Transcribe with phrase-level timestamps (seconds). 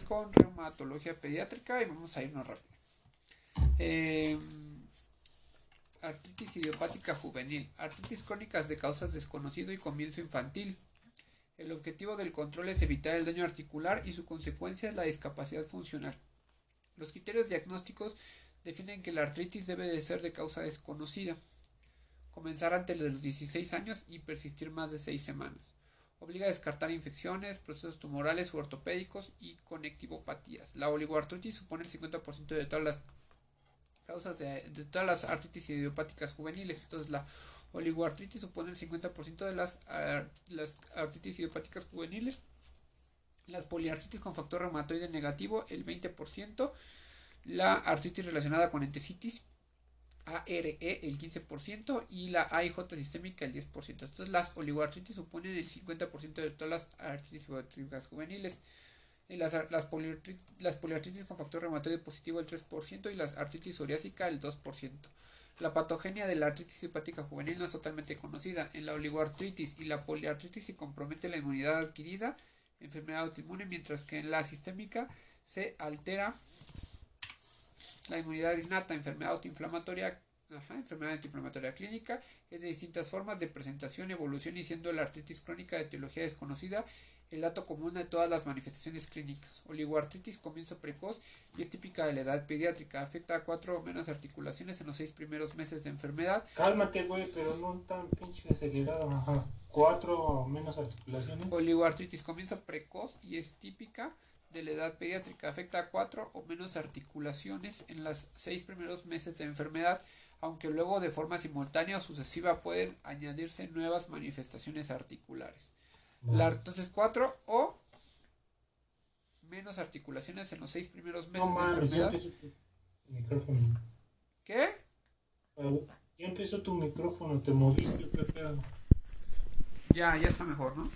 [0.00, 2.74] con reumatología pediátrica y vamos a irnos rápido.
[3.78, 4.38] Eh,
[6.00, 7.70] artritis idiopática juvenil.
[7.76, 10.76] Artritis crónicas de causas desconocido y comienzo infantil.
[11.58, 15.64] El objetivo del control es evitar el daño articular y su consecuencia es la discapacidad
[15.64, 16.18] funcional.
[16.96, 18.16] Los criterios diagnósticos
[18.64, 21.36] definen que la artritis debe de ser de causa desconocida,
[22.30, 25.72] comenzar antes de los 16 años y persistir más de 6 semanas.
[26.22, 30.70] Obliga a descartar infecciones, procesos tumorales u ortopédicos y conectivopatías.
[30.76, 33.00] La oligoartritis supone el 50% de todas las
[34.06, 34.60] causas de,
[34.92, 36.84] todas las artritis idiopáticas juveniles.
[36.84, 37.26] Entonces la
[37.72, 39.80] oligoartritis supone el 50% de las,
[40.48, 42.38] las artritis idiopáticas juveniles.
[43.48, 46.72] Las poliartritis con factor reumatoide negativo el 20%.
[47.46, 49.42] La artritis relacionada con entesitis
[50.26, 53.88] ARE el 15% y la AIJ sistémica el 10%.
[53.88, 58.58] Entonces las oligoartritis suponen el 50% de todas las artritis idiopáticas juveniles.
[59.28, 59.88] Las, las,
[60.58, 64.90] las poliartritis con factor reumatoide positivo el 3% y las artritis psoriásica el 2%.
[65.58, 68.68] La patogenia de la artritis hepática juvenil no es totalmente conocida.
[68.74, 72.36] En la oligoartritis y la poliartritis se compromete la inmunidad adquirida,
[72.80, 75.08] enfermedad autoinmune, mientras que en la sistémica
[75.44, 76.34] se altera
[78.08, 80.20] la inmunidad innata, enfermedad autoinflamatoria,
[80.70, 85.76] enfermedad autoinflamatoria clínica, es de distintas formas de presentación, evolución y siendo la artritis crónica
[85.76, 86.84] de etiología desconocida
[87.34, 89.62] el dato común de todas las manifestaciones clínicas.
[89.66, 91.20] Oligoartritis comienzo precoz
[91.56, 93.02] y es típica de la edad pediátrica.
[93.02, 96.44] Afecta a cuatro o menos articulaciones en los seis primeros meses de enfermedad.
[96.54, 99.10] Cálmate, güey, pero no tan pinche acelerado.
[99.10, 99.46] Ajá.
[99.70, 101.46] Cuatro o menos articulaciones.
[101.50, 104.14] Oligoartritis comienzo precoz y es típica
[104.52, 105.48] de la edad pediátrica.
[105.48, 110.00] Afecta a cuatro o menos articulaciones en los seis primeros meses de enfermedad,
[110.40, 115.72] aunque luego de forma simultánea o sucesiva pueden añadirse nuevas manifestaciones articulares.
[116.24, 117.76] La, entonces, cuatro o
[119.48, 122.12] menos articulaciones en los seis primeros meses de enfermedad.
[124.44, 124.68] ¿Qué?
[126.18, 128.10] Ya empezó tu micrófono, te moviste,
[129.92, 130.90] Ya, ya está mejor, ¿no?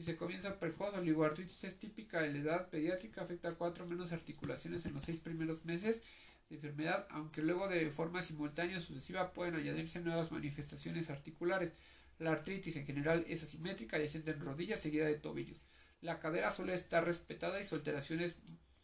[0.00, 4.86] Se comienza precoz, oligoartritis es típica de la edad pediátrica, afecta a cuatro menos articulaciones
[4.86, 6.02] en los seis primeros meses
[6.48, 11.72] de enfermedad, aunque luego de forma simultánea o sucesiva pueden añadirse nuevas manifestaciones articulares.
[12.18, 15.58] La artritis en general es asimétrica y asciende en rodillas seguida de tobillos.
[16.00, 18.36] La cadera suele estar respetada y su alteración es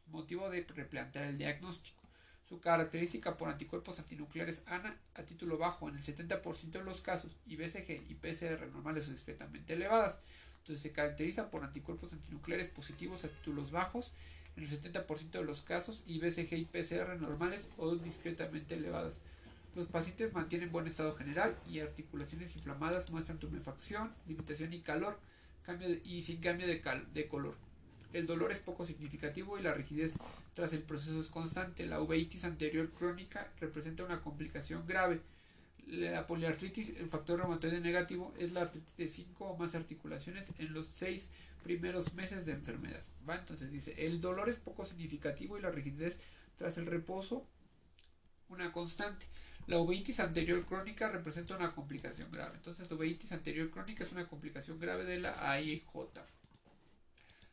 [0.09, 2.03] motivo de replantear el diagnóstico.
[2.47, 7.39] Su característica por anticuerpos antinucleares ANA a título bajo en el 70% de los casos
[7.47, 10.19] y BCG y PCR normales o discretamente elevadas.
[10.67, 14.11] Entonces se caracteriza por anticuerpos antinucleares positivos a títulos bajos
[14.57, 19.21] en el 70% de los casos y BCG y PCR normales o discretamente elevadas.
[19.77, 25.21] Los pacientes mantienen buen estado general y articulaciones inflamadas muestran tumefacción, limitación y calor
[26.03, 26.83] y sin cambio de,
[27.15, 27.55] de color.
[28.13, 30.15] El dolor es poco significativo y la rigidez
[30.55, 31.87] tras el proceso es constante.
[31.87, 35.21] La uveitis anterior crónica representa una complicación grave.
[35.87, 40.73] La poliartritis, el factor reumatoide negativo, es la artritis de 5 o más articulaciones en
[40.73, 41.31] los 6
[41.63, 43.03] primeros meses de enfermedad.
[43.29, 46.21] Entonces dice, el dolor es poco significativo y la rigidez
[46.57, 47.47] tras el reposo
[48.49, 49.27] una constante.
[49.67, 52.55] La uveitis anterior crónica representa una complicación grave.
[52.55, 55.83] Entonces, la uveitis anterior crónica es una complicación grave de la AIJ.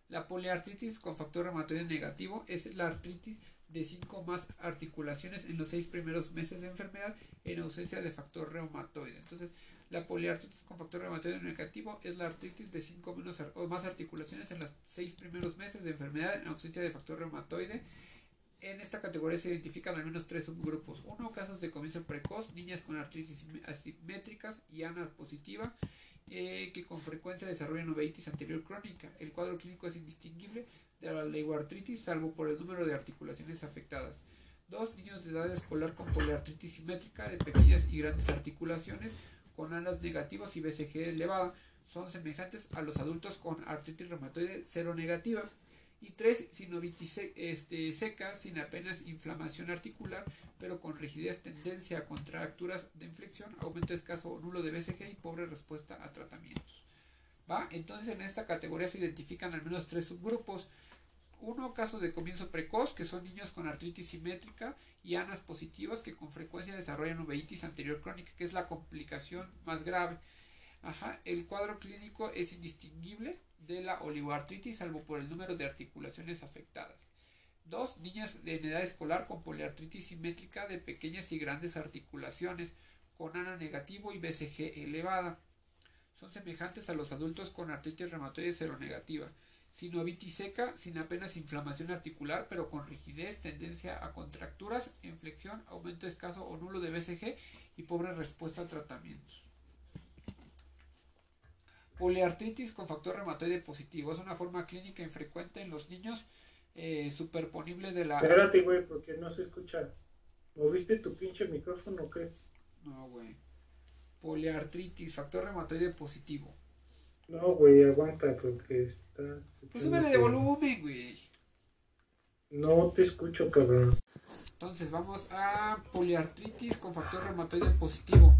[0.09, 3.39] La poliartritis con factor reumatoide negativo es la artritis
[3.73, 8.51] de 5 más articulaciones en los 6 primeros meses de enfermedad en ausencia de factor
[8.53, 9.17] reumatoide.
[9.17, 9.51] Entonces,
[9.89, 14.51] la poliartritis con factor reumatoide negativo es la artritis de 5 menos o más articulaciones
[14.51, 17.83] en los 6 primeros meses de enfermedad en ausencia de factor reumatoide
[18.63, 21.03] en esta categoría se identifican al menos tres subgrupos.
[21.05, 25.75] Uno, casos de comienzo precoz, niñas con artritis asimétricas y ANA positiva,
[26.29, 29.11] eh, que con frecuencia desarrollan uveitis anterior crónica.
[29.19, 30.65] El cuadro clínico es indistinguible
[31.03, 34.21] de la leigoartritis, salvo por el número de articulaciones afectadas.
[34.69, 39.13] Dos, niños de edad escolar con poliartritis simétrica de pequeñas y grandes articulaciones,
[39.55, 41.53] con anas negativas y BCG elevada,
[41.85, 45.43] son semejantes a los adultos con artritis reumatoide cero negativa
[46.01, 50.25] y tres, sinovitis este, seca, sin apenas inflamación articular,
[50.59, 55.15] pero con rigidez, tendencia a contracturas de inflexión, aumento escaso o nulo de BCG y
[55.15, 56.83] pobre respuesta a tratamientos.
[57.49, 57.67] ¿Va?
[57.71, 60.69] Entonces en esta categoría se identifican al menos tres subgrupos.
[61.45, 66.15] Uno, casos de comienzo precoz, que son niños con artritis simétrica y anas positivas que
[66.15, 70.19] con frecuencia desarrollan uveitis anterior crónica, que es la complicación más grave.
[70.83, 76.43] Ajá, el cuadro clínico es indistinguible de la oligoartritis, salvo por el número de articulaciones
[76.43, 77.09] afectadas.
[77.65, 82.71] Dos, niñas en edad escolar con poliartritis simétrica de pequeñas y grandes articulaciones,
[83.17, 85.41] con ANA negativo y BCG elevada.
[86.13, 89.29] Son semejantes a los adultos con artritis reumatoide seronegativa.
[89.73, 96.45] Sinovitis seca, sin apenas inflamación articular, pero con rigidez, tendencia a contracturas, inflexión, aumento escaso
[96.45, 97.35] o nulo de BCG
[97.77, 99.49] y pobre respuesta a tratamientos.
[101.97, 104.13] Poliartritis con factor reumatoide positivo.
[104.13, 106.23] Es una forma clínica infrecuente en los niños
[106.75, 108.19] eh, superponible de la...
[108.19, 109.91] Espérate, güey, porque no se escucha.
[110.55, 112.29] ¿Moviste tu pinche micrófono o qué?
[112.83, 113.35] No, güey.
[114.21, 116.55] Poliartritis, factor reumatoide positivo.
[117.27, 119.23] No, güey, aguanta porque está...
[119.71, 121.19] Pues súbele de volumen, güey.
[122.49, 123.97] No te escucho, cabrón.
[124.53, 128.33] Entonces vamos a poliartritis con factor reumatoide positivo.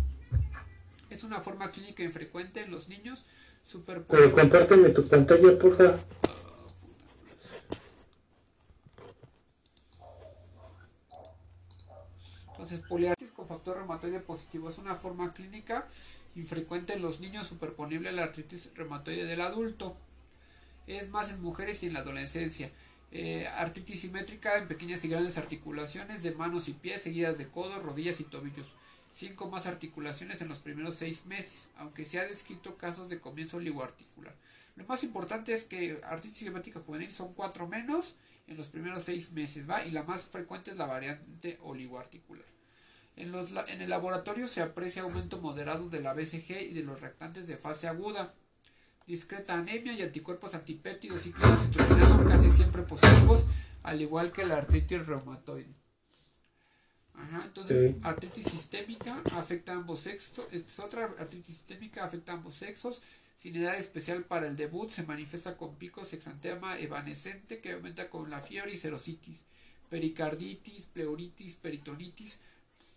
[1.09, 3.25] Es una forma clínica infrecuente en los niños.
[3.63, 5.95] Super Pero compárteme tu pantalla, porfa.
[12.63, 15.86] Entonces, poliartritis con factor reumatoide positivo es una forma clínica
[16.38, 19.98] infrecuente en los niños superponible a la artritis reumatoide del adulto.
[20.88, 22.71] Es más en mujeres y en la adolescencia.
[23.12, 27.83] Eh, artritis simétrica en pequeñas y grandes articulaciones de manos y pies, seguidas de codos,
[27.83, 28.75] rodillas y tobillos.
[29.13, 33.57] Cinco más articulaciones en los primeros seis meses, aunque se ha descrito casos de comienzo
[33.57, 34.33] oligoarticular.
[34.77, 38.16] Lo más importante es que artritis simétrica juvenil son cuatro menos
[38.48, 39.86] en los primeros seis meses, ¿va?
[39.86, 42.45] Y la más frecuente es la variante oligoarticular.
[43.16, 47.00] En, los, en el laboratorio se aprecia aumento moderado de la BCG y de los
[47.00, 48.34] reactantes de fase aguda.
[49.06, 53.44] Discreta anemia y anticuerpos antipéptidos y cloro casi siempre positivos,
[53.84, 55.74] al igual que la artritis reumatoide.
[57.13, 60.45] Ajá, entonces, artritis sistémica afecta a ambos sexos.
[60.51, 63.01] Es otra artritis sistémica afecta a ambos sexos.
[63.35, 68.30] Sin edad especial para el debut, se manifiesta con picos exantema evanescente que aumenta con
[68.30, 69.44] la fiebre y serositis.
[69.89, 72.38] Pericarditis, pleuritis, peritonitis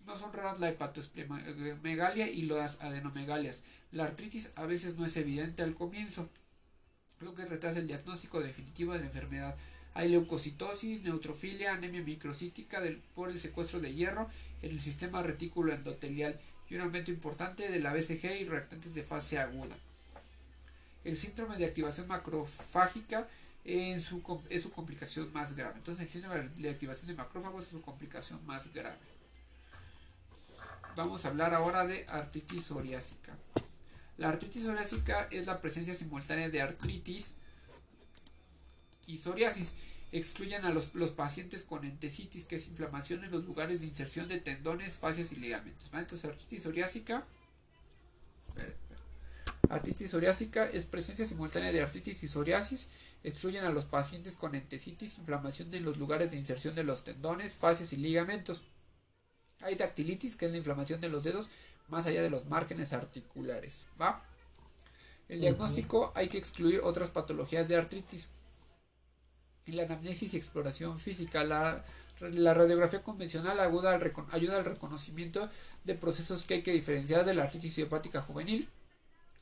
[0.07, 3.63] no son raras la hepatosplenomegalia y las adenomegalias.
[3.91, 6.29] La artritis a veces no es evidente al comienzo,
[7.21, 9.57] lo que retrasa el diagnóstico definitivo de la enfermedad.
[9.95, 12.81] Hay leucocitosis, neutrofilia, anemia microcítica
[13.15, 14.29] por el secuestro de hierro
[14.63, 16.39] en el sistema retículo endotelial
[16.69, 19.77] y un aumento importante de la BCG y reactantes de fase aguda.
[21.07, 23.29] El síndrome de activación macrofágica
[23.65, 24.23] es su
[24.75, 25.77] complicación más grave.
[25.79, 28.99] Entonces el síndrome de activación de macrófagos es su complicación más grave.
[30.97, 33.37] Vamos a hablar ahora de artritis psoriásica.
[34.19, 37.35] La artritis psoriásica es la presencia simultánea de artritis
[39.07, 39.75] y psoriasis.
[40.11, 44.41] Excluyen a los, pacientes con entesitis, que es inflamación en los lugares de inserción de
[44.41, 45.89] tendones, fascias y ligamentos.
[45.93, 47.25] Entonces, artritis psoriásica.
[49.69, 52.89] Artritis psoriásica es presencia simultánea de artritis y psoriasis.
[53.25, 57.55] Excluyen a los pacientes con entesitis, inflamación en los lugares de inserción de los tendones,
[57.55, 58.65] fascias y ligamentos.
[59.61, 61.49] Hay dactilitis, que es la inflamación de los dedos
[61.89, 63.87] más allá de los márgenes articulares.
[64.01, 64.23] ¿Va?
[65.29, 68.29] El diagnóstico hay que excluir otras patologías de artritis.
[69.67, 71.83] En la anamnesis y exploración física, la,
[72.21, 75.49] radiografía convencional ayuda al, ayuda al reconocimiento
[75.83, 78.69] de procesos que hay que diferenciar de la artritis idiopática juvenil,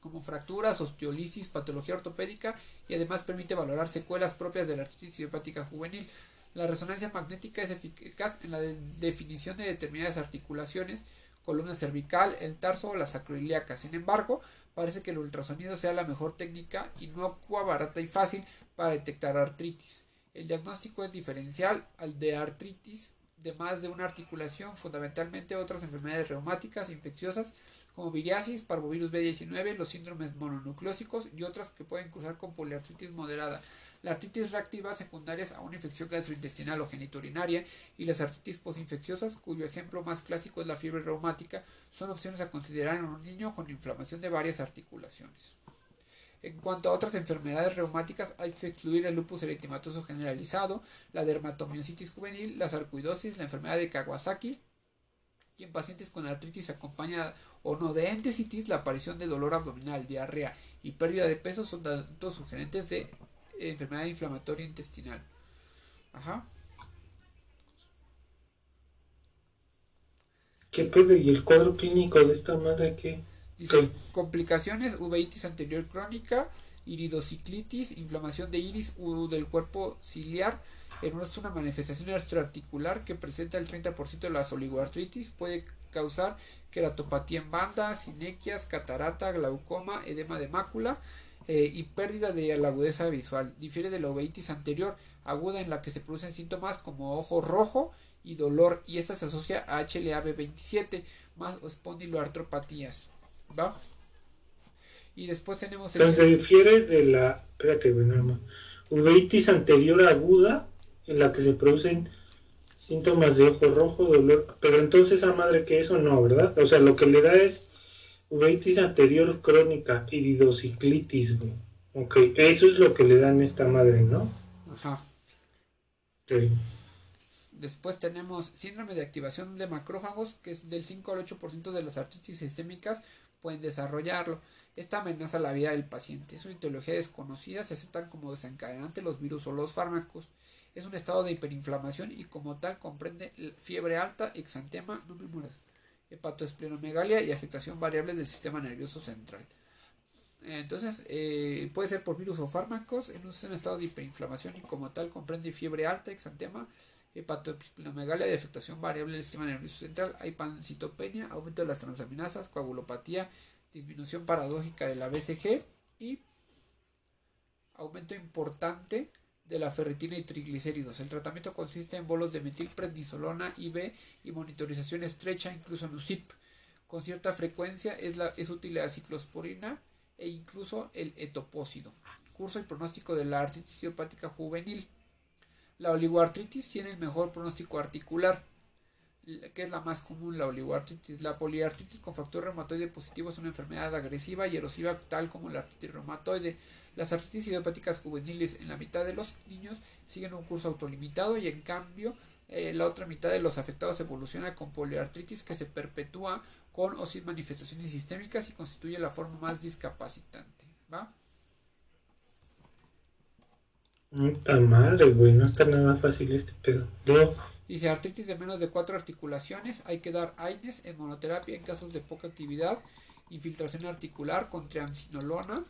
[0.05, 2.55] como fracturas, osteolisis, patología ortopédica
[2.89, 6.07] y además permite valorar secuelas propias de la artritis idiopática juvenil.
[6.53, 11.05] La resonancia magnética es eficaz en la definición de determinadas articulaciones,
[11.47, 13.79] columna cervical, el tarso o la sacroiliaca.
[13.79, 14.43] Sin embargo,
[14.75, 18.45] parece que el ultrasonido sea la mejor técnica inocua, barata y fácil
[18.77, 20.05] para detectar artritis.
[20.35, 26.29] El diagnóstico es diferencial al de artritis de más de una articulación, fundamentalmente otras enfermedades
[26.29, 27.55] reumáticas infecciosas
[27.95, 33.61] como viriasis, parvovirus B19, los síndromes mononucleósicos y otras que pueden cruzar con poliartritis moderada
[34.05, 37.65] la artritis reactiva secundarias a una infección gastrointestinal o geniturinaria
[37.97, 42.51] y las artritis posinfecciosas, cuyo ejemplo más clásico es la fiebre reumática, son opciones a
[42.51, 45.57] considerar en un niño con inflamación de varias articulaciones.
[46.43, 50.83] En cuanto a otras enfermedades reumáticas, hay que excluir el lupus eritematoso generalizado,
[51.15, 54.61] la dermatomiositis juvenil, la sarcoidosis, la enfermedad de Kawasaki,
[55.57, 57.33] y en pacientes con artritis acompaña
[57.63, 61.83] o no de entesitis, la aparición de dolor abdominal, diarrea y pérdida de peso son
[61.83, 63.07] datos sugerentes de
[63.61, 65.23] enfermedad inflamatoria intestinal.
[66.13, 66.45] Ajá.
[70.73, 71.15] ¿Qué pedo?
[71.15, 73.21] ¿Y el cuadro clínico de esta madre qué?
[73.57, 76.49] Dice, complicaciones, uveitis anterior crónica,
[76.85, 80.61] iridociclitis, inflamación de iris u del cuerpo ciliar,
[81.03, 86.37] es una manifestación extraarticular que presenta el 30% de la oligoartritis, puede causar
[86.71, 90.99] queratopatía en banda, sinequias, catarata, glaucoma, edema de mácula,
[91.47, 93.55] eh, y pérdida de la agudeza visual.
[93.61, 97.93] Difiere de la uveitis anterior, aguda en la que se producen síntomas como ojo rojo
[98.25, 101.03] y dolor, y esta se asocia a HLA-B27
[101.37, 103.11] más espondiloartropatías.
[103.59, 103.79] ¿Va?
[105.15, 105.95] Y después tenemos...
[105.95, 107.45] Entonces se difiere de la...
[107.53, 108.41] Espérate, bueno,
[108.91, 110.69] uveitis anterior aguda
[111.07, 112.09] en la que se producen
[112.79, 116.57] síntomas de ojo rojo, dolor, pero entonces a madre que eso no, ¿verdad?
[116.59, 117.69] O sea, lo que le da es
[118.29, 121.53] uveitis anterior crónica, iridociclitis, güey.
[121.95, 124.31] Ok, eso es lo que le dan a esta madre, ¿no?
[124.73, 125.01] Ajá.
[126.25, 126.51] Ok.
[127.53, 131.97] Después tenemos síndrome de activación de macrófagos, que es del 5 al 8% de las
[131.97, 133.03] artritis sistémicas
[133.45, 134.41] pueden desarrollarlo.
[134.75, 136.35] Esta amenaza la vida del paciente.
[136.35, 140.31] Es una etiología desconocida, se aceptan como desencadenante los virus o los fármacos.
[140.75, 145.53] Es un estado de hiperinflamación y como tal comprende fiebre alta, exantema, no me mueras,
[146.11, 149.45] hepatoesplenomegalia y afectación variable del sistema nervioso central.
[150.43, 154.91] Entonces, eh, puede ser por virus o fármacos, en un estado de hiperinflamación y como
[154.91, 156.69] tal comprende fiebre alta, exantema,
[157.15, 163.31] hepatoesplenomegalia y afectación variable del sistema nervioso central, hay pancitopenia, aumento de las transaminasas, coagulopatía,
[163.73, 165.63] disminución paradójica de la BCG
[165.99, 166.21] y
[167.75, 169.11] aumento importante
[169.47, 171.01] de la ferritina y triglicéridos.
[171.01, 173.93] El tratamiento consiste en bolos de metilprednisolona IV
[174.25, 176.31] y monitorización estrecha, incluso en UCIP.
[176.87, 179.83] Con cierta frecuencia es, la, es útil la ciclosporina
[180.17, 181.93] e incluso el etopósido.
[182.33, 184.87] Curso y pronóstico de la artritis idiopática juvenil.
[185.79, 188.45] La oligoartritis tiene el mejor pronóstico articular,
[189.55, 191.21] que es la más común, la oligoartritis.
[191.21, 195.61] La poliartritis con factor reumatoide positivo es una enfermedad agresiva y erosiva tal como la
[195.61, 196.57] artritis reumatoide.
[196.97, 201.49] Las artritis idiopáticas juveniles en la mitad de los niños siguen un curso autolimitado y
[201.49, 202.15] en cambio
[202.49, 207.07] eh, la otra mitad de los afectados evoluciona con poliartritis que se perpetúa con o
[207.07, 210.65] sin manifestaciones sistémicas y constituye la forma más discapacitante.
[210.93, 211.13] ¿Va?
[214.11, 216.87] No está madre, güey, no está nada fácil este pedo.
[217.67, 221.93] Dice artritis de menos de cuatro articulaciones, hay que dar AINES en monoterapia en casos
[221.93, 222.79] de poca actividad,
[223.31, 225.65] infiltración articular con triamcinolona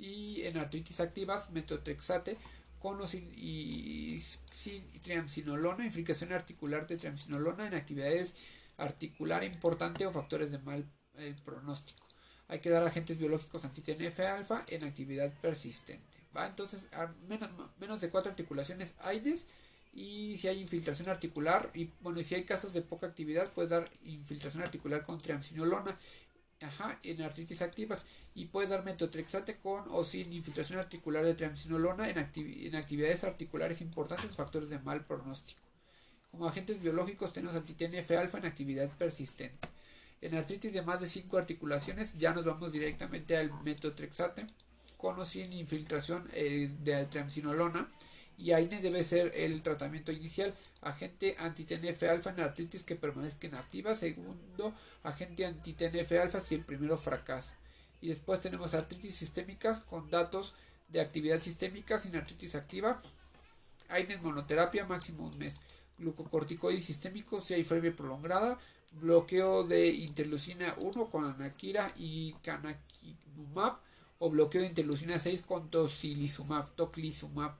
[0.00, 2.36] y en artritis activas metotrexate
[2.78, 4.18] con o sin, y,
[4.50, 8.34] sin triamcinolona, infiltración articular de triamcinolona en actividades
[8.78, 10.84] articular importante o factores de mal
[11.18, 12.02] eh, pronóstico.
[12.48, 16.18] Hay que dar agentes biológicos anti-TNF alfa en actividad persistente.
[16.34, 16.46] ¿va?
[16.46, 16.86] Entonces,
[17.28, 19.46] menos, menos de cuatro articulaciones AINES
[19.92, 23.90] y si hay infiltración articular y bueno, si hay casos de poca actividad, puedes dar
[24.04, 25.96] infiltración articular con triamcinolona
[26.60, 32.08] ajá, en artritis activas y puedes dar metotrexate con o sin infiltración articular de triamcinolona
[32.08, 35.60] en, en actividades articulares importantes, factores de mal pronóstico.
[36.30, 39.68] Como agentes biológicos tenemos anti-TNF alfa en actividad persistente.
[40.20, 44.46] En artritis de más de 5 articulaciones ya nos vamos directamente al metotrexate
[44.98, 47.88] con o sin infiltración eh, de triamcinolona
[48.40, 50.54] y AINES debe ser el tratamiento inicial.
[50.80, 53.94] Agente anti-TNF alfa en artritis que permanezca inactiva.
[53.94, 57.54] Segundo, agente anti-TNF alfa si el primero fracasa.
[58.00, 60.54] Y después tenemos artritis sistémicas con datos
[60.88, 63.00] de actividad sistémica sin artritis activa.
[63.90, 65.56] AINES monoterapia máximo un mes.
[65.98, 68.58] Glucocorticoides sistémicos si hay fiebre prolongada.
[68.92, 73.76] Bloqueo de interleucina 1 con anaquira y canakinumab
[74.18, 77.54] o bloqueo de interleucina 6 con tocilizumab, toclizumab.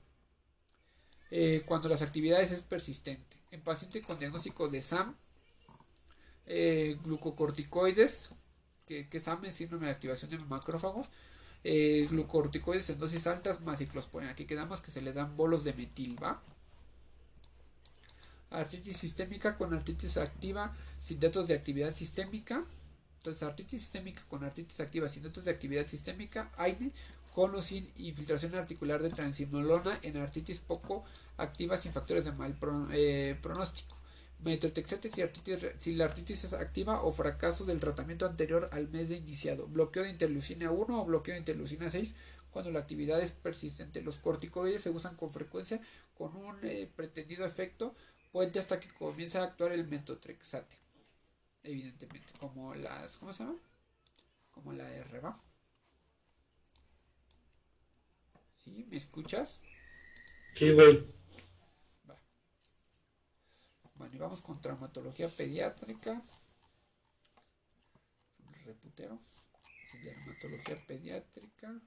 [1.31, 3.37] Eh, cuando las actividades es persistente.
[3.51, 5.15] En paciente con diagnóstico de SAM,
[6.47, 8.31] eh, glucocorticoides,
[8.87, 11.07] que, que SAM es síndrome de activación de macrófagos,
[11.63, 14.33] eh, glucocorticoides en dosis altas más ciclosporina.
[14.33, 16.43] Aquí quedamos que se le dan bolos de metil, ¿va?
[18.51, 22.65] Artritis sistémica con artritis activa sin datos de actividad sistémica.
[23.19, 26.91] Entonces, artritis sistémica con artritis activa sin datos de actividad sistémica, AINE,
[27.35, 31.05] con o sin infiltración articular de transinolona en artritis poco
[31.37, 32.57] activa sin factores de mal
[32.93, 33.97] eh, pronóstico.
[34.41, 35.23] Metotrexate si,
[35.79, 39.67] si la artritis es activa o fracaso del tratamiento anterior al mes de iniciado.
[39.67, 42.15] Bloqueo de interleucina 1 o bloqueo de interleucina 6
[42.51, 44.03] cuando la actividad es persistente.
[44.03, 45.81] Los corticoides se usan con frecuencia
[46.15, 47.95] con un eh, pretendido efecto
[48.33, 50.77] puente hasta que comienza a actuar el metotrexate.
[51.63, 53.59] Evidentemente, como las, ¿cómo se llama?
[54.53, 55.39] Como la R, ¿va?
[58.64, 58.87] ¿Sí?
[58.90, 59.61] ¿Me escuchas?
[60.55, 60.99] Sí, güey.
[62.09, 62.21] Va.
[63.95, 66.23] Bueno, y vamos con traumatología pediátrica.
[68.64, 69.19] Reputero.
[70.02, 71.81] Dermatología pediátrica.